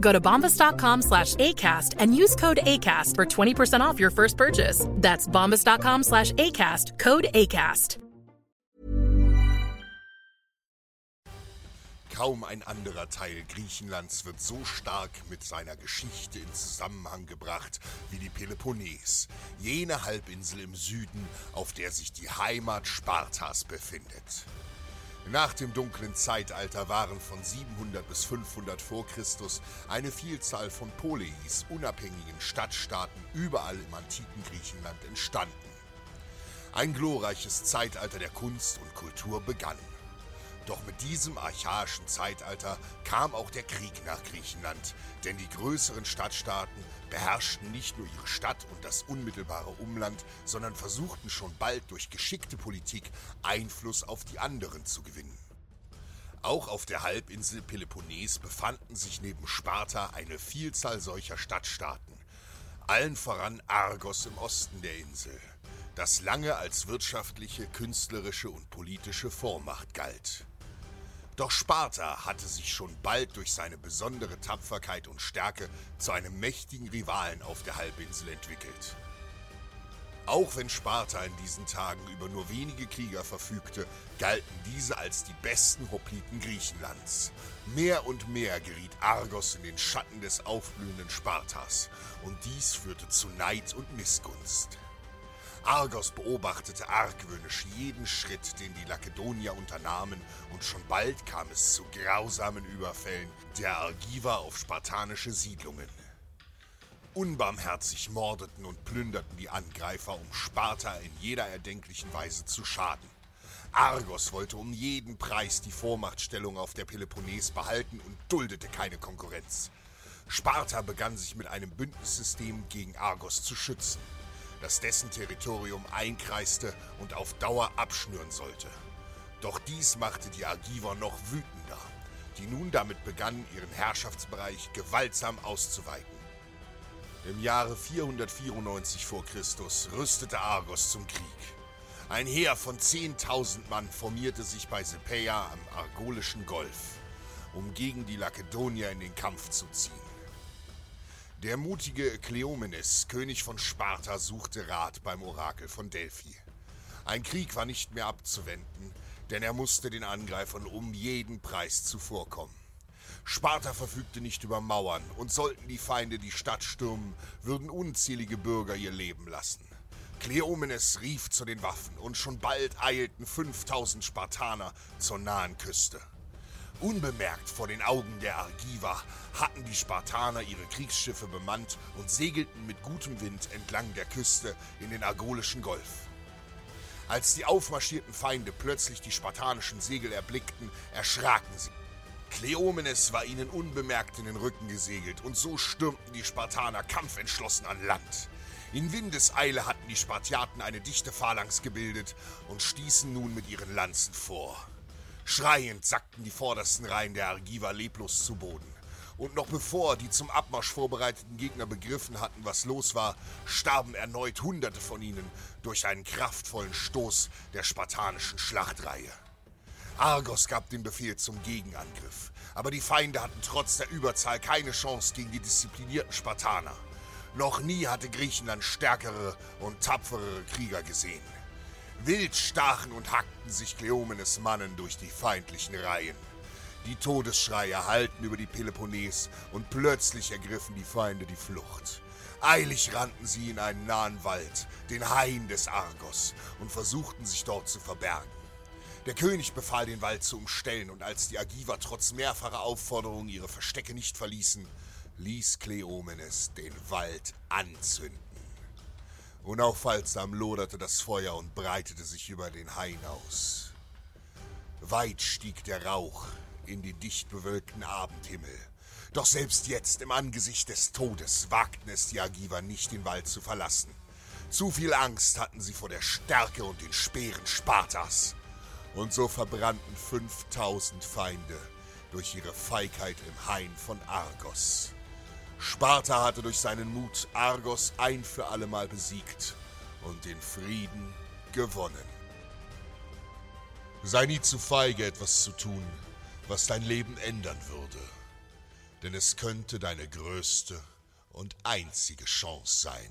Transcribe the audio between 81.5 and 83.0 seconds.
Tagen über nur wenige